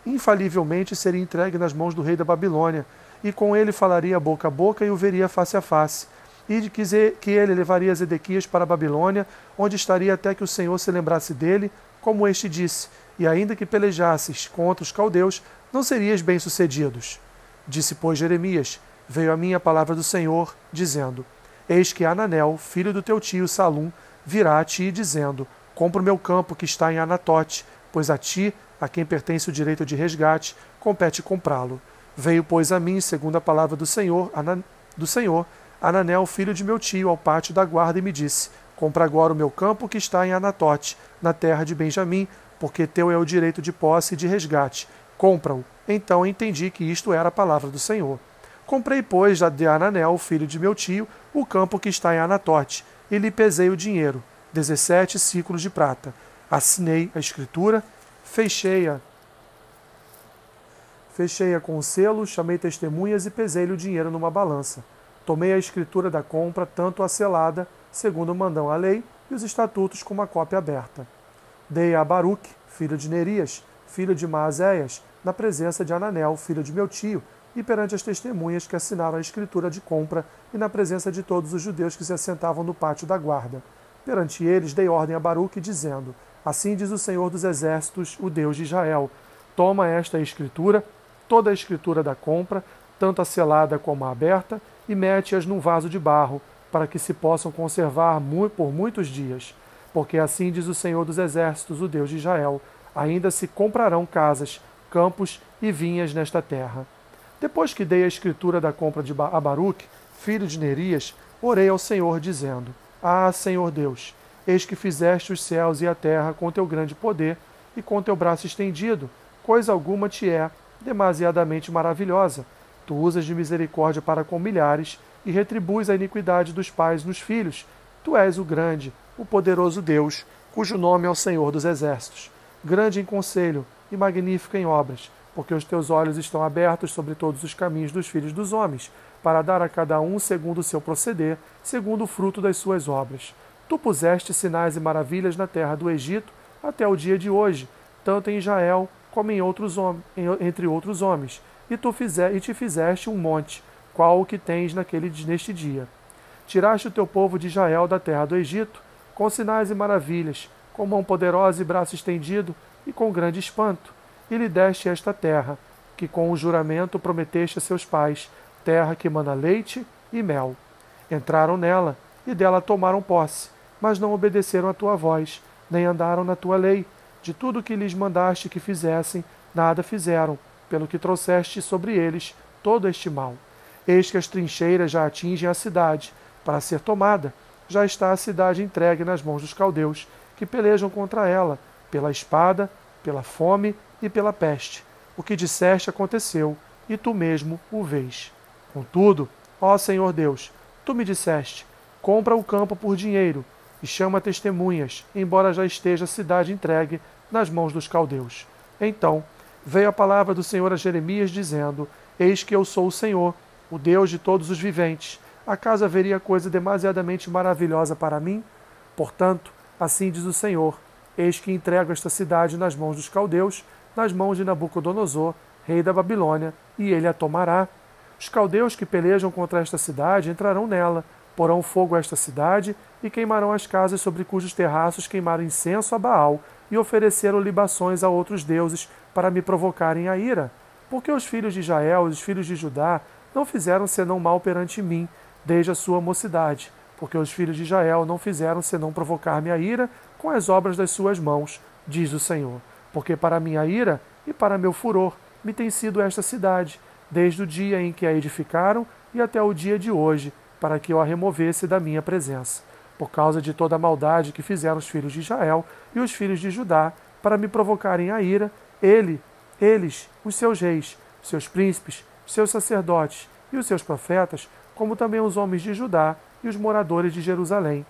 infalivelmente 0.05 0.95
seria 0.95 1.21
entregue 1.21 1.57
nas 1.57 1.73
mãos 1.73 1.93
do 1.93 2.01
rei 2.01 2.15
da 2.15 2.23
Babilônia, 2.23 2.85
e 3.23 3.31
com 3.31 3.55
ele 3.55 3.71
falaria 3.71 4.19
boca 4.19 4.47
a 4.47 4.51
boca 4.51 4.85
e 4.85 4.89
o 4.89 4.95
veria 4.95 5.27
face 5.27 5.57
a 5.57 5.61
face 5.61 6.07
e 6.49 6.59
de 6.61 6.69
que 6.71 7.29
ele 7.29 7.53
levaria 7.53 7.93
Zedequias 7.93 8.47
para 8.47 8.63
a 8.63 8.65
Babilônia, 8.65 9.27
onde 9.55 9.75
estaria 9.75 10.15
até 10.15 10.33
que 10.33 10.43
o 10.43 10.47
Senhor 10.47 10.77
se 10.79 10.89
lembrasse 10.89 11.31
dele, 11.31 11.71
como 12.01 12.27
este 12.27 12.49
disse, 12.49 12.89
e 13.19 13.27
ainda 13.27 13.55
que 13.55 13.67
pelejasses 13.67 14.47
contra 14.47 14.81
os 14.81 14.91
caldeus, 14.91 15.43
não 15.71 15.83
serias 15.83 16.23
bem-sucedidos. 16.23 17.19
Disse, 17.67 17.93
pois, 17.93 18.17
Jeremias, 18.17 18.79
veio 19.07 19.31
a 19.31 19.37
mim 19.37 19.53
a 19.53 19.59
palavra 19.59 19.95
do 19.95 20.03
Senhor, 20.03 20.55
dizendo, 20.73 21.23
Eis 21.67 21.93
que 21.93 22.03
Ananel, 22.03 22.57
filho 22.57 22.91
do 22.91 23.03
teu 23.03 23.19
tio 23.19 23.47
Salum, 23.47 23.91
virá 24.25 24.59
a 24.59 24.65
ti, 24.65 24.91
dizendo, 24.91 25.47
Compra 25.75 26.01
o 26.01 26.03
meu 26.03 26.17
campo 26.17 26.55
que 26.55 26.65
está 26.65 26.91
em 26.91 26.97
Anatote, 26.97 27.63
pois 27.91 28.09
a 28.09 28.17
ti, 28.17 28.53
a 28.79 28.87
quem 28.87 29.05
pertence 29.05 29.49
o 29.49 29.53
direito 29.53 29.85
de 29.85 29.95
resgate, 29.95 30.55
compete 30.79 31.21
comprá-lo. 31.21 31.81
Veio, 32.15 32.43
pois, 32.43 32.71
a 32.71 32.79
mim, 32.79 32.99
segundo 32.99 33.37
a 33.37 33.41
palavra 33.41 33.75
do 33.75 33.85
Senhor, 33.85 34.31
do 34.97 35.07
Senhor, 35.07 35.45
Ananel, 35.81 36.25
filho 36.25 36.53
de 36.53 36.63
meu 36.63 36.77
tio, 36.77 37.09
ao 37.09 37.17
pátio 37.17 37.53
da 37.53 37.63
guarda 37.63 37.99
e 37.99 38.01
me 38.01 38.11
disse: 38.11 38.49
Compra 38.75 39.05
agora 39.05 39.33
o 39.33 39.35
meu 39.35 39.49
campo 39.49 39.87
que 39.87 39.97
está 39.97 40.27
em 40.27 40.33
Anatote, 40.33 40.97
na 41.21 41.33
terra 41.33 41.63
de 41.63 41.73
Benjamim, 41.73 42.27
porque 42.59 42.85
teu 42.85 43.09
é 43.09 43.17
o 43.17 43.25
direito 43.25 43.61
de 43.61 43.71
posse 43.71 44.13
e 44.13 44.17
de 44.17 44.27
resgate. 44.27 44.87
Compra-o. 45.17 45.63
Então 45.87 46.25
entendi 46.25 46.69
que 46.69 46.83
isto 46.83 47.13
era 47.13 47.29
a 47.29 47.31
palavra 47.31 47.69
do 47.69 47.79
Senhor. 47.79 48.19
Comprei, 48.65 49.01
pois, 49.01 49.39
de 49.39 49.65
Ananel, 49.65 50.17
filho 50.17 50.45
de 50.45 50.59
meu 50.59 50.75
tio, 50.75 51.07
o 51.33 51.45
campo 51.45 51.79
que 51.79 51.89
está 51.89 52.13
em 52.13 52.19
Anatote, 52.19 52.85
e 53.09 53.17
lhe 53.17 53.31
pesei 53.31 53.69
o 53.69 53.75
dinheiro, 53.75 54.23
dezessete 54.53 55.17
ciclos 55.17 55.61
de 55.61 55.69
prata. 55.69 56.13
Assinei 56.49 57.11
a 57.13 57.19
escritura, 57.19 57.83
fechei-a. 58.23 58.99
Fechei-a 61.13 61.59
com 61.59 61.77
o 61.77 61.83
selo, 61.83 62.25
chamei 62.25 62.57
testemunhas 62.57 63.25
e 63.25 63.29
pesei-lhe 63.29 63.73
o 63.73 63.77
dinheiro 63.77 64.09
numa 64.09 64.31
balança. 64.31 64.83
Tomei 65.25 65.53
a 65.53 65.59
escritura 65.59 66.09
da 66.09 66.23
compra, 66.23 66.65
tanto 66.65 67.03
a 67.03 67.07
selada, 67.07 67.67
segundo 67.91 68.33
mandam 68.33 68.71
a 68.71 68.75
lei, 68.75 69.03
e 69.29 69.33
os 69.35 69.43
estatutos 69.43 70.01
com 70.01 70.13
uma 70.13 70.25
cópia 70.25 70.57
aberta. 70.57 71.05
Dei 71.69 71.93
a 71.93 72.03
Baruque, 72.03 72.49
filho 72.67 72.97
de 72.97 73.07
Nerias, 73.09 73.63
filho 73.85 74.15
de 74.15 74.25
Maazéias, 74.25 75.03
na 75.23 75.31
presença 75.31 75.85
de 75.85 75.93
Ananel, 75.93 76.35
filho 76.35 76.63
de 76.63 76.73
meu 76.73 76.87
tio, 76.87 77.21
e 77.55 77.61
perante 77.61 77.93
as 77.93 78.01
testemunhas 78.01 78.65
que 78.65 78.75
assinaram 78.75 79.19
a 79.19 79.21
escritura 79.21 79.69
de 79.69 79.81
compra, 79.81 80.25
e 80.51 80.57
na 80.57 80.67
presença 80.67 81.11
de 81.11 81.21
todos 81.21 81.53
os 81.53 81.61
judeus 81.61 81.95
que 81.95 82.03
se 82.03 82.13
assentavam 82.13 82.63
no 82.63 82.73
pátio 82.73 83.05
da 83.05 83.19
guarda. 83.19 83.61
Perante 84.03 84.43
eles 84.43 84.73
dei 84.73 84.87
ordem 84.87 85.15
a 85.15 85.19
Baruque, 85.19 85.61
dizendo: 85.61 86.15
Assim 86.49 86.75
diz 86.75 86.89
o 86.89 86.97
Senhor 86.97 87.29
dos 87.29 87.43
Exércitos, 87.43 88.17
o 88.19 88.27
Deus 88.27 88.57
de 88.57 88.63
Israel: 88.63 89.11
Toma 89.55 89.87
esta 89.87 90.19
escritura, 90.19 90.83
toda 91.27 91.51
a 91.51 91.53
escritura 91.53 92.01
da 92.01 92.15
compra, 92.15 92.65
tanto 92.97 93.21
a 93.21 93.25
selada 93.25 93.77
como 93.77 94.03
a 94.03 94.09
aberta, 94.09 94.59
e 94.87 94.95
mete-as 94.95 95.45
num 95.45 95.59
vaso 95.59 95.87
de 95.87 95.99
barro, 95.99 96.41
para 96.71 96.87
que 96.87 96.97
se 96.97 97.13
possam 97.13 97.51
conservar 97.51 98.19
por 98.57 98.73
muitos 98.73 99.09
dias. 99.09 99.53
Porque 99.93 100.17
assim 100.17 100.51
diz 100.51 100.65
o 100.65 100.73
Senhor 100.73 101.05
dos 101.05 101.19
Exércitos, 101.19 101.83
o 101.83 101.87
Deus 101.87 102.09
de 102.09 102.17
Israel: 102.17 102.59
ainda 102.95 103.29
se 103.29 103.47
comprarão 103.47 104.03
casas, 104.03 104.59
campos 104.89 105.39
e 105.61 105.71
vinhas 105.71 106.15
nesta 106.15 106.41
terra. 106.41 106.83
Depois 107.39 107.75
que 107.75 107.85
dei 107.85 108.03
a 108.03 108.07
escritura 108.07 108.59
da 108.59 108.73
compra 108.73 109.03
de 109.03 109.13
Abaruque, 109.13 109.85
filho 110.19 110.47
de 110.47 110.57
Nerias, 110.57 111.13
orei 111.43 111.69
ao 111.69 111.77
Senhor, 111.77 112.19
dizendo: 112.19 112.73
Ah, 113.03 113.31
Senhor 113.31 113.69
Deus, 113.69 114.15
eis 114.49 114.65
que 114.65 114.75
fizeste 114.75 115.31
os 115.33 115.41
céus 115.43 115.81
e 115.81 115.87
a 115.87 115.95
terra 115.95 116.33
com 116.33 116.51
teu 116.51 116.65
grande 116.65 116.95
poder 116.95 117.37
e 117.75 117.81
com 117.81 118.01
teu 118.01 118.15
braço 118.15 118.47
estendido, 118.47 119.09
coisa 119.43 119.71
alguma 119.71 120.09
te 120.09 120.29
é 120.29 120.49
demasiadamente 120.81 121.71
maravilhosa 121.71 122.45
Tu 122.89 122.95
usas 122.95 123.23
de 123.23 123.35
misericórdia 123.35 124.01
para 124.01 124.23
com 124.23 124.39
milhares 124.39 124.99
e 125.23 125.29
retribuis 125.29 125.91
a 125.91 125.95
iniquidade 125.95 126.51
dos 126.51 126.71
pais 126.71 127.05
nos 127.05 127.19
filhos. 127.19 127.67
Tu 128.03 128.17
és 128.17 128.39
o 128.39 128.43
grande, 128.43 128.91
o 129.15 129.23
poderoso 129.23 129.79
Deus, 129.79 130.25
cujo 130.55 130.75
nome 130.75 131.05
é 131.05 131.09
o 131.09 131.13
Senhor 131.13 131.51
dos 131.51 131.65
Exércitos. 131.65 132.31
Grande 132.65 132.99
em 132.99 133.05
conselho 133.05 133.63
e 133.91 133.95
magnífico 133.95 134.57
em 134.57 134.65
obras, 134.65 135.11
porque 135.35 135.53
os 135.53 135.63
teus 135.63 135.91
olhos 135.91 136.17
estão 136.17 136.41
abertos 136.41 136.91
sobre 136.91 137.13
todos 137.13 137.43
os 137.43 137.53
caminhos 137.53 137.91
dos 137.91 138.07
filhos 138.07 138.33
dos 138.33 138.53
homens, 138.53 138.91
para 139.21 139.43
dar 139.43 139.61
a 139.61 139.69
cada 139.69 140.01
um 140.01 140.17
segundo 140.17 140.57
o 140.57 140.63
seu 140.63 140.81
proceder, 140.81 141.37
segundo 141.61 142.05
o 142.05 142.07
fruto 142.07 142.41
das 142.41 142.57
suas 142.57 142.87
obras. 142.87 143.35
Tu 143.69 143.77
puseste 143.77 144.33
sinais 144.33 144.75
e 144.75 144.79
maravilhas 144.79 145.37
na 145.37 145.47
terra 145.47 145.75
do 145.75 145.89
Egito 145.89 146.33
até 146.61 146.85
o 146.85 146.95
dia 146.95 147.17
de 147.17 147.29
hoje, 147.29 147.69
tanto 148.03 148.29
em 148.29 148.37
Israel 148.37 148.89
como 149.11 149.31
em 149.31 149.41
outros 149.41 149.77
entre 150.41 150.67
outros 150.67 151.01
homens 151.01 151.41
e 151.69 151.77
tu 151.77 151.91
fizer, 151.93 152.35
e 152.35 152.39
te 152.39 152.53
fizeste 152.53 153.09
um 153.09 153.17
monte, 153.17 153.63
qual 153.93 154.19
o 154.19 154.25
que 154.25 154.37
tens 154.37 154.73
naquele, 154.73 155.11
neste 155.25 155.53
dia. 155.53 155.87
Tiraste 156.47 156.87
o 156.87 156.91
teu 156.91 157.05
povo 157.05 157.37
de 157.37 157.47
Israel 157.47 157.87
da 157.87 157.99
terra 157.99 158.25
do 158.25 158.35
Egito, 158.35 158.81
com 159.13 159.29
sinais 159.29 159.69
e 159.69 159.75
maravilhas, 159.75 160.49
com 160.73 160.85
mão 160.85 161.03
poderosa 161.03 161.61
e 161.61 161.65
braço 161.65 161.93
estendido, 161.93 162.55
e 162.87 162.93
com 162.93 163.11
grande 163.11 163.39
espanto, 163.39 163.93
e 164.31 164.37
lhe 164.37 164.49
deste 164.49 164.89
esta 164.89 165.13
terra, 165.13 165.57
que 165.95 166.07
com 166.07 166.31
o 166.31 166.37
juramento 166.37 166.97
prometeste 166.97 167.59
a 167.59 167.61
seus 167.61 167.85
pais, 167.85 168.31
terra 168.65 168.95
que 168.95 169.09
mana 169.09 169.33
leite 169.33 169.85
e 170.11 170.23
mel. 170.23 170.55
Entraram 171.11 171.57
nela, 171.57 171.95
e 172.25 172.33
dela 172.33 172.61
tomaram 172.61 173.01
posse, 173.01 173.49
mas 173.81 173.99
não 173.99 174.13
obedeceram 174.13 174.69
à 174.69 174.73
tua 174.73 174.95
voz, 174.95 175.41
nem 175.69 175.85
andaram 175.85 176.23
na 176.23 176.35
tua 176.35 176.57
lei. 176.57 176.85
De 177.21 177.33
tudo 177.33 177.63
que 177.63 177.75
lhes 177.75 177.93
mandaste 177.93 178.49
que 178.49 178.59
fizessem, 178.59 179.23
nada 179.53 179.83
fizeram, 179.83 180.37
pelo 180.69 180.87
que 180.87 180.97
trouxeste 180.97 181.61
sobre 181.61 181.95
eles 181.95 182.35
todo 182.63 182.87
este 182.87 183.09
mal. 183.09 183.35
Eis 183.87 184.11
que 184.11 184.17
as 184.17 184.27
trincheiras 184.27 184.91
já 184.91 185.05
atingem 185.05 185.49
a 185.49 185.53
cidade, 185.53 186.13
para 186.45 186.61
ser 186.61 186.79
tomada. 186.79 187.33
Já 187.67 187.85
está 187.85 188.11
a 188.11 188.17
cidade 188.17 188.63
entregue 188.63 189.03
nas 189.03 189.21
mãos 189.21 189.41
dos 189.41 189.53
caldeus, 189.53 190.07
que 190.35 190.45
pelejam 190.45 190.89
contra 190.89 191.27
ela, 191.27 191.59
pela 191.91 192.11
espada, 192.11 192.69
pela 193.03 193.21
fome 193.21 193.75
e 194.01 194.09
pela 194.09 194.31
peste. 194.31 194.83
O 195.17 195.23
que 195.23 195.35
disseste 195.35 195.89
aconteceu, 195.89 196.57
e 196.87 196.97
tu 196.97 197.13
mesmo 197.13 197.59
o 197.71 197.83
vês. 197.83 198.31
Contudo, 198.73 199.27
ó 199.59 199.77
Senhor 199.77 200.13
Deus, 200.13 200.51
tu 200.85 200.95
me 200.95 201.03
disseste: 201.03 201.65
compra 202.01 202.35
o 202.35 202.43
campo 202.43 202.75
por 202.75 202.95
dinheiro, 202.95 203.43
e 203.81 203.87
chama 203.87 204.21
testemunhas, 204.21 205.05
embora 205.15 205.53
já 205.53 205.65
esteja 205.65 206.05
a 206.05 206.07
cidade 206.07 206.51
entregue 206.51 206.99
nas 207.31 207.49
mãos 207.49 207.73
dos 207.73 207.87
caldeus. 207.87 208.47
Então 208.79 209.23
veio 209.65 209.89
a 209.89 209.93
palavra 209.93 210.33
do 210.33 210.43
Senhor 210.43 210.71
a 210.71 210.75
Jeremias, 210.75 211.29
dizendo: 211.29 211.87
Eis 212.19 212.43
que 212.43 212.55
eu 212.55 212.65
sou 212.65 212.87
o 212.87 212.91
Senhor, 212.91 213.33
o 213.69 213.77
Deus 213.77 214.09
de 214.09 214.17
todos 214.17 214.49
os 214.49 214.59
viventes. 214.59 215.19
Acaso 215.45 215.85
haveria 215.85 216.19
coisa 216.19 216.49
demasiadamente 216.49 217.29
maravilhosa 217.29 217.95
para 217.95 218.19
mim? 218.19 218.43
Portanto, 218.95 219.51
assim 219.79 220.11
diz 220.11 220.23
o 220.23 220.33
Senhor: 220.33 220.77
Eis 221.17 221.39
que 221.39 221.51
entrego 221.51 221.91
esta 221.91 222.09
cidade 222.09 222.57
nas 222.57 222.75
mãos 222.75 222.95
dos 222.95 223.09
caldeus, 223.09 223.63
nas 223.95 224.13
mãos 224.13 224.37
de 224.37 224.43
Nabucodonosor, 224.43 225.33
rei 225.65 225.83
da 225.83 225.93
Babilônia, 225.93 226.53
e 226.77 226.91
ele 226.91 227.07
a 227.07 227.13
tomará. 227.13 227.67
Os 228.19 228.27
caldeus 228.27 228.75
que 228.75 228.85
pelejam 228.85 229.31
contra 229.31 229.61
esta 229.61 229.77
cidade 229.77 230.29
entrarão 230.29 230.67
nela, 230.67 231.05
porão 231.39 231.63
fogo 231.63 231.95
a 231.95 231.99
esta 231.99 232.17
cidade 232.17 232.75
e 233.01 233.09
queimarão 233.09 233.53
as 233.53 233.65
casas 233.65 234.01
sobre 234.01 234.25
cujos 234.25 234.51
terraços 234.51 235.07
queimaram 235.07 235.41
incenso 235.41 235.95
a 235.95 235.97
Baal 235.97 236.41
e 236.69 236.77
ofereceram 236.77 237.39
libações 237.39 238.03
a 238.03 238.09
outros 238.09 238.43
deuses 238.43 238.89
para 239.13 239.31
me 239.31 239.41
provocarem 239.41 240.09
a 240.09 240.17
ira. 240.17 240.51
Porque 240.89 241.09
os 241.09 241.25
filhos 241.25 241.53
de 241.53 241.61
Israel 241.61 242.07
e 242.07 242.09
os 242.09 242.19
filhos 242.19 242.45
de 242.45 242.57
Judá 242.57 242.99
não 243.33 243.45
fizeram 243.45 243.87
senão 243.87 244.19
mal 244.19 244.41
perante 244.41 244.81
mim, 244.81 245.07
desde 245.45 245.71
a 245.71 245.75
sua 245.75 246.01
mocidade. 246.01 246.73
porque 246.97 247.17
os 247.17 247.31
filhos 247.31 247.55
de 247.55 247.63
Israel 247.63 248.05
não 248.05 248.17
fizeram 248.17 248.61
senão 248.61 248.91
provocar 248.91 249.41
minha 249.41 249.57
ira 249.57 249.89
com 250.17 250.29
as 250.29 250.49
obras 250.49 250.75
das 250.75 250.91
suas 250.91 251.17
mãos, 251.17 251.61
diz 251.87 252.11
o 252.11 252.19
Senhor. 252.19 252.59
Porque 252.91 253.15
para 253.15 253.39
minha 253.39 253.65
ira 253.65 254.01
e 254.27 254.33
para 254.33 254.57
meu 254.57 254.73
furor 254.73 255.13
me 255.41 255.53
tem 255.53 255.69
sido 255.69 256.01
esta 256.01 256.21
cidade, 256.21 256.81
desde 257.09 257.43
o 257.43 257.47
dia 257.47 257.81
em 257.81 257.93
que 257.93 258.05
a 258.05 258.11
edificaram 258.11 258.85
e 259.13 259.21
até 259.21 259.41
o 259.41 259.53
dia 259.53 259.79
de 259.79 259.89
hoje, 259.89 260.33
para 260.59 260.79
que 260.79 260.93
eu 260.93 260.99
a 260.99 261.05
removesse 261.05 261.67
da 261.67 261.79
minha 261.79 262.01
presença, 262.01 262.63
por 262.97 263.09
causa 263.09 263.41
de 263.41 263.53
toda 263.53 263.75
a 263.75 263.79
maldade 263.79 264.31
que 264.31 264.41
fizeram 264.41 264.77
os 264.77 264.87
filhos 264.87 265.13
de 265.13 265.19
Israel 265.19 265.65
e 265.95 265.99
os 265.99 266.11
filhos 266.11 266.39
de 266.39 266.51
Judá, 266.51 266.91
para 267.21 267.37
me 267.37 267.47
provocarem 267.47 268.11
a 268.11 268.21
ira, 268.21 268.51
ele, 268.81 269.21
eles, 269.61 270.09
os 270.23 270.35
seus 270.35 270.59
reis, 270.59 270.97
seus 271.21 271.47
príncipes, 271.47 272.05
seus 272.25 272.49
sacerdotes 272.49 273.29
e 273.51 273.57
os 273.57 273.65
seus 273.65 273.81
profetas, 273.81 274.49
como 274.75 274.95
também 274.95 275.19
os 275.19 275.35
homens 275.37 275.61
de 275.61 275.73
Judá 275.73 276.15
e 276.43 276.47
os 276.47 276.55
moradores 276.55 277.13
de 277.13 277.21
Jerusalém. 277.21 277.85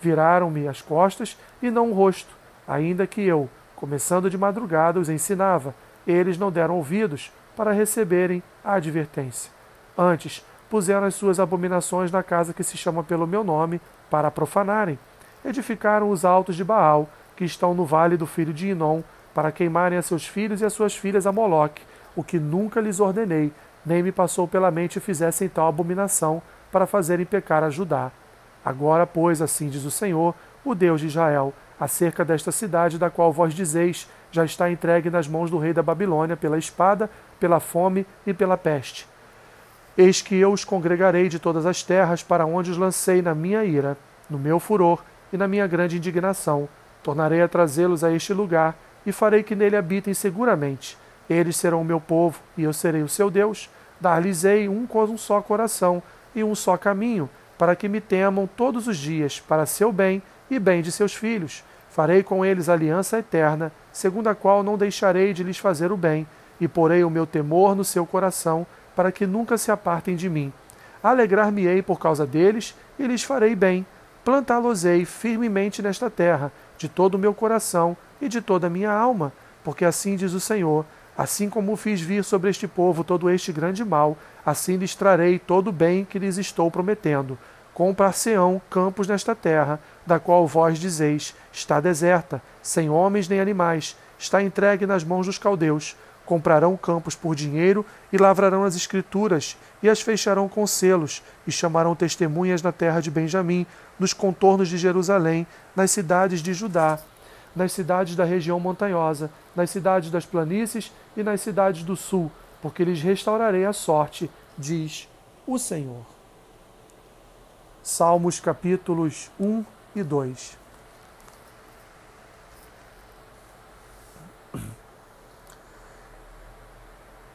Viraram-me 0.00 0.68
as 0.68 0.82
costas 0.82 1.38
e 1.62 1.70
não 1.70 1.90
o 1.90 1.94
rosto, 1.94 2.34
ainda 2.68 3.06
que 3.06 3.22
eu, 3.22 3.48
começando 3.74 4.28
de 4.28 4.36
madrugada, 4.36 5.00
os 5.00 5.08
ensinava. 5.08 5.74
Eles 6.06 6.36
não 6.36 6.52
deram 6.52 6.76
ouvidos 6.76 7.32
para 7.56 7.72
receberem 7.72 8.42
a 8.62 8.74
advertência. 8.74 9.50
Antes, 9.96 10.44
puseram 10.70 11.06
as 11.06 11.14
suas 11.14 11.38
abominações 11.38 12.10
na 12.10 12.22
casa 12.22 12.52
que 12.54 12.64
se 12.64 12.76
chama 12.76 13.02
pelo 13.02 13.26
meu 13.26 13.44
nome, 13.44 13.80
para 14.10 14.30
profanarem. 14.30 14.98
Edificaram 15.44 16.10
os 16.10 16.24
altos 16.24 16.56
de 16.56 16.64
Baal, 16.64 17.08
que 17.36 17.44
estão 17.44 17.74
no 17.74 17.84
vale 17.84 18.16
do 18.16 18.26
filho 18.26 18.52
de 18.52 18.70
Inom, 18.70 19.02
para 19.34 19.52
queimarem 19.52 19.98
a 19.98 20.02
seus 20.02 20.26
filhos 20.26 20.60
e 20.60 20.64
a 20.64 20.70
suas 20.70 20.96
filhas 20.96 21.26
a 21.26 21.32
Moloque, 21.32 21.82
o 22.14 22.22
que 22.22 22.38
nunca 22.38 22.80
lhes 22.80 23.00
ordenei, 23.00 23.52
nem 23.84 24.02
me 24.02 24.12
passou 24.12 24.46
pela 24.46 24.70
mente 24.70 25.00
fizessem 25.00 25.48
tal 25.48 25.68
abominação, 25.68 26.40
para 26.70 26.86
fazerem 26.86 27.26
pecar 27.26 27.62
a 27.62 27.70
Judá. 27.70 28.10
Agora, 28.64 29.06
pois, 29.06 29.42
assim 29.42 29.68
diz 29.68 29.84
o 29.84 29.90
Senhor, 29.90 30.34
o 30.64 30.74
Deus 30.74 31.00
de 31.00 31.08
Israel, 31.08 31.52
acerca 31.78 32.24
desta 32.24 32.50
cidade 32.50 32.98
da 32.98 33.10
qual 33.10 33.32
vós 33.32 33.52
dizeis, 33.52 34.08
já 34.32 34.44
está 34.44 34.70
entregue 34.70 35.10
nas 35.10 35.28
mãos 35.28 35.50
do 35.50 35.58
rei 35.58 35.72
da 35.72 35.82
Babilônia 35.82 36.36
pela 36.36 36.58
espada, 36.58 37.10
pela 37.38 37.60
fome 37.60 38.06
e 38.26 38.32
pela 38.32 38.56
peste. 38.56 39.06
Eis 39.96 40.20
que 40.20 40.34
eu 40.34 40.52
os 40.52 40.64
congregarei 40.64 41.28
de 41.28 41.38
todas 41.38 41.66
as 41.66 41.82
terras 41.82 42.22
para 42.22 42.44
onde 42.44 42.70
os 42.70 42.76
lancei 42.76 43.22
na 43.22 43.34
minha 43.34 43.64
ira, 43.64 43.96
no 44.28 44.38
meu 44.38 44.58
furor 44.58 45.02
e 45.32 45.36
na 45.36 45.46
minha 45.46 45.66
grande 45.68 45.96
indignação. 45.96 46.68
Tornarei 47.02 47.40
a 47.40 47.48
trazê-los 47.48 48.02
a 48.02 48.10
este 48.10 48.32
lugar 48.32 48.76
e 49.06 49.12
farei 49.12 49.42
que 49.42 49.54
nele 49.54 49.76
habitem 49.76 50.12
seguramente. 50.12 50.98
Eles 51.30 51.56
serão 51.56 51.80
o 51.80 51.84
meu 51.84 52.00
povo 52.00 52.40
e 52.56 52.64
eu 52.64 52.72
serei 52.72 53.02
o 53.02 53.08
seu 53.08 53.30
Deus. 53.30 53.70
Dar-lhes-ei 54.00 54.68
um 54.68 54.84
com 54.86 55.04
um 55.04 55.16
só 55.16 55.40
coração 55.40 56.02
e 56.34 56.42
um 56.42 56.54
só 56.54 56.76
caminho, 56.76 57.30
para 57.56 57.76
que 57.76 57.88
me 57.88 58.00
temam 58.00 58.48
todos 58.48 58.88
os 58.88 58.96
dias, 58.96 59.38
para 59.38 59.64
seu 59.64 59.92
bem 59.92 60.20
e 60.50 60.58
bem 60.58 60.82
de 60.82 60.90
seus 60.90 61.14
filhos. 61.14 61.62
Farei 61.88 62.24
com 62.24 62.44
eles 62.44 62.68
aliança 62.68 63.20
eterna, 63.20 63.70
segundo 63.92 64.26
a 64.26 64.34
qual 64.34 64.64
não 64.64 64.76
deixarei 64.76 65.32
de 65.32 65.44
lhes 65.44 65.58
fazer 65.58 65.92
o 65.92 65.96
bem, 65.96 66.26
e 66.60 66.66
porei 66.66 67.04
o 67.04 67.10
meu 67.10 67.24
temor 67.24 67.76
no 67.76 67.84
seu 67.84 68.04
coração, 68.04 68.66
para 68.94 69.12
que 69.12 69.26
nunca 69.26 69.58
se 69.58 69.70
apartem 69.70 70.16
de 70.16 70.28
mim. 70.28 70.52
Alegrar-me-ei 71.02 71.82
por 71.82 71.98
causa 71.98 72.26
deles, 72.26 72.74
e 72.98 73.06
lhes 73.06 73.22
farei 73.22 73.54
bem. 73.54 73.86
Plantá-los-ei 74.24 75.04
firmemente 75.04 75.82
nesta 75.82 76.08
terra, 76.08 76.50
de 76.78 76.88
todo 76.88 77.14
o 77.14 77.18
meu 77.18 77.34
coração 77.34 77.96
e 78.20 78.28
de 78.28 78.40
toda 78.40 78.66
a 78.66 78.70
minha 78.70 78.90
alma, 78.90 79.32
porque 79.62 79.84
assim 79.84 80.16
diz 80.16 80.32
o 80.32 80.40
Senhor: 80.40 80.86
Assim 81.16 81.48
como 81.48 81.76
fiz 81.76 82.00
vir 82.00 82.24
sobre 82.24 82.50
este 82.50 82.66
povo 82.66 83.04
todo 83.04 83.30
este 83.30 83.52
grande 83.52 83.84
mal, 83.84 84.16
assim 84.44 84.76
lhes 84.76 84.94
trarei 84.94 85.38
todo 85.38 85.68
o 85.68 85.72
bem 85.72 86.04
que 86.04 86.18
lhes 86.18 86.38
estou 86.38 86.70
prometendo. 86.70 87.38
Comprar-se-ão 87.72 88.60
campos 88.70 89.06
nesta 89.06 89.34
terra, 89.34 89.80
da 90.06 90.18
qual 90.18 90.46
vós 90.46 90.78
dizeis: 90.78 91.34
está 91.52 91.80
deserta, 91.80 92.42
sem 92.62 92.90
homens 92.90 93.28
nem 93.28 93.40
animais, 93.40 93.96
está 94.18 94.42
entregue 94.42 94.86
nas 94.86 95.04
mãos 95.04 95.26
dos 95.26 95.38
caldeus. 95.38 95.96
Comprarão 96.24 96.76
campos 96.76 97.14
por 97.14 97.34
dinheiro 97.34 97.84
e 98.12 98.16
lavrarão 98.16 98.64
as 98.64 98.74
escrituras, 98.74 99.56
e 99.82 99.88
as 99.88 100.00
fecharão 100.00 100.48
com 100.48 100.66
selos, 100.66 101.22
e 101.46 101.52
chamarão 101.52 101.94
testemunhas 101.94 102.62
na 102.62 102.72
terra 102.72 103.00
de 103.00 103.10
Benjamim, 103.10 103.66
nos 103.98 104.12
contornos 104.12 104.68
de 104.68 104.78
Jerusalém, 104.78 105.46
nas 105.76 105.90
cidades 105.90 106.40
de 106.40 106.54
Judá 106.54 106.98
nas 107.54 107.72
cidades 107.72 108.16
da 108.16 108.24
região 108.24 108.58
montanhosa, 108.58 109.30
nas 109.54 109.70
cidades 109.70 110.10
das 110.10 110.26
planícies 110.26 110.92
e 111.16 111.22
nas 111.22 111.40
cidades 111.40 111.84
do 111.84 111.96
sul, 111.96 112.30
porque 112.60 112.84
lhes 112.84 113.00
restaurarei 113.00 113.64
a 113.64 113.72
sorte, 113.72 114.30
diz 114.58 115.08
o 115.46 115.58
Senhor. 115.58 116.04
Salmos 117.82 118.40
capítulos 118.40 119.30
1 119.38 119.64
e 119.94 120.02
2. 120.02 120.63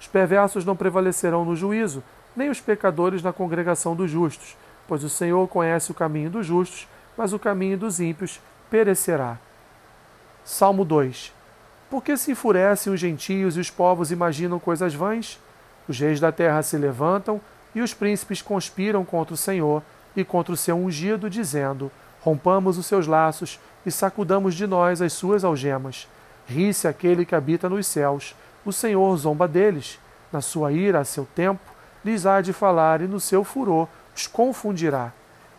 os 0.00 0.06
perversos 0.06 0.64
não 0.64 0.74
prevalecerão 0.74 1.44
no 1.44 1.54
juízo, 1.54 2.02
nem 2.34 2.48
os 2.48 2.58
pecadores 2.60 3.22
na 3.22 3.34
congregação 3.34 3.94
dos 3.94 4.10
justos, 4.10 4.56
pois 4.88 5.04
o 5.04 5.10
Senhor 5.10 5.46
conhece 5.46 5.90
o 5.90 5.94
caminho 5.94 6.30
dos 6.30 6.46
justos, 6.46 6.88
mas 7.16 7.34
o 7.34 7.38
caminho 7.38 7.76
dos 7.76 8.00
ímpios 8.00 8.40
perecerá. 8.70 9.38
Salmo 10.42 10.86
2 10.86 11.32
Por 11.90 12.02
que 12.02 12.16
se 12.16 12.32
enfurecem 12.32 12.92
os 12.92 12.98
gentios 12.98 13.58
e 13.58 13.60
os 13.60 13.70
povos 13.70 14.10
imaginam 14.10 14.58
coisas 14.58 14.94
vãs? 14.94 15.38
Os 15.86 15.98
reis 15.98 16.18
da 16.18 16.32
terra 16.32 16.62
se 16.62 16.78
levantam 16.78 17.40
e 17.74 17.82
os 17.82 17.92
príncipes 17.92 18.40
conspiram 18.40 19.04
contra 19.04 19.34
o 19.34 19.36
Senhor 19.36 19.82
e 20.16 20.24
contra 20.24 20.54
o 20.54 20.56
seu 20.56 20.76
ungido, 20.76 21.28
dizendo: 21.28 21.90
Rompamos 22.22 22.78
os 22.78 22.86
seus 22.86 23.06
laços 23.06 23.60
e 23.84 23.90
sacudamos 23.90 24.54
de 24.54 24.66
nós 24.66 25.02
as 25.02 25.12
suas 25.12 25.44
algemas. 25.44 26.08
Ri-se 26.46 26.88
aquele 26.88 27.24
que 27.24 27.34
habita 27.34 27.68
nos 27.68 27.86
céus, 27.86 28.34
o 28.64 28.72
Senhor 28.72 29.16
zomba 29.16 29.46
deles. 29.46 29.98
Na 30.32 30.40
sua 30.40 30.72
ira, 30.72 31.00
a 31.00 31.04
seu 31.04 31.26
tempo, 31.34 31.60
lhes 32.04 32.26
há 32.26 32.40
de 32.40 32.52
falar 32.52 33.00
e 33.00 33.06
no 33.06 33.18
seu 33.18 33.42
furor 33.42 33.88
os 34.14 34.26
confundirá. 34.26 35.12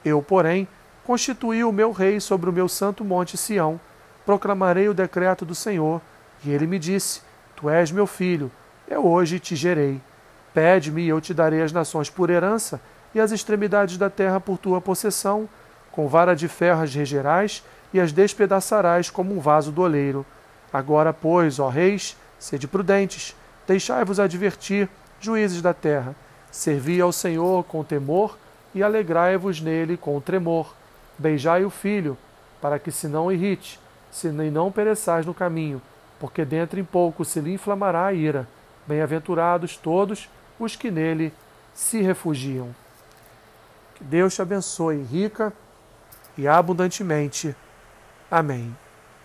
Eu, 0.03 0.21
porém, 0.21 0.67
constituí 1.03 1.63
o 1.63 1.71
meu 1.71 1.91
rei 1.91 2.19
sobre 2.19 2.49
o 2.49 2.53
meu 2.53 2.67
santo 2.67 3.03
monte 3.03 3.37
Sião 3.37 3.79
proclamarei 4.25 4.87
o 4.87 4.93
decreto 4.93 5.45
do 5.45 5.55
Senhor. 5.55 6.01
E 6.43 6.51
ele 6.51 6.67
me 6.67 6.79
disse: 6.79 7.21
Tu 7.55 7.69
és 7.69 7.91
meu 7.91 8.07
filho, 8.07 8.51
eu 8.87 9.05
hoje 9.05 9.39
te 9.39 9.55
gerei. 9.55 10.01
Pede-me 10.53 11.03
e 11.03 11.09
eu 11.09 11.21
te 11.21 11.33
darei 11.33 11.61
as 11.61 11.71
nações 11.71 12.09
por 12.09 12.29
herança 12.29 12.81
e 13.13 13.19
as 13.19 13.31
extremidades 13.31 13.97
da 13.97 14.09
terra 14.09 14.39
por 14.39 14.57
tua 14.57 14.81
possessão. 14.81 15.47
Com 15.91 16.07
vara 16.07 16.35
de 16.35 16.47
ferro 16.47 16.81
as 16.81 16.93
regerás 16.93 17.63
e 17.93 17.99
as 17.99 18.11
despedaçarás 18.11 19.09
como 19.09 19.35
um 19.35 19.39
vaso 19.39 19.71
do 19.71 19.81
oleiro. 19.81 20.25
Agora, 20.71 21.11
pois, 21.11 21.59
ó 21.59 21.67
reis, 21.67 22.15
sede 22.41 22.67
prudentes, 22.67 23.35
deixai-vos 23.67 24.19
advertir, 24.19 24.89
juízes 25.19 25.61
da 25.61 25.75
terra. 25.75 26.15
Servi 26.51 26.99
ao 26.99 27.11
Senhor 27.11 27.63
com 27.65 27.83
temor 27.83 28.35
e 28.73 28.81
alegrai-vos 28.81 29.61
nele 29.61 29.95
com 29.95 30.19
tremor. 30.19 30.73
Beijai 31.19 31.63
o 31.63 31.69
filho, 31.69 32.17
para 32.59 32.79
que 32.79 32.91
se 32.91 33.07
não 33.07 33.31
irrite 33.31 33.79
se 34.11 34.29
não 34.29 34.71
pereçais 34.71 35.25
no 35.25 35.33
caminho, 35.33 35.81
porque 36.19 36.43
dentro 36.43 36.77
em 36.79 36.83
pouco 36.83 37.23
se 37.23 37.39
lhe 37.39 37.53
inflamará 37.53 38.07
a 38.07 38.13
ira. 38.13 38.45
Bem-aventurados 38.85 39.77
todos 39.77 40.27
os 40.59 40.75
que 40.75 40.91
nele 40.91 41.31
se 41.73 42.01
refugiam. 42.01 42.75
Que 43.95 44.03
Deus 44.03 44.35
te 44.35 44.41
abençoe 44.41 45.01
rica 45.03 45.53
e 46.37 46.47
abundantemente. 46.47 47.55
Amém. 48.29 48.75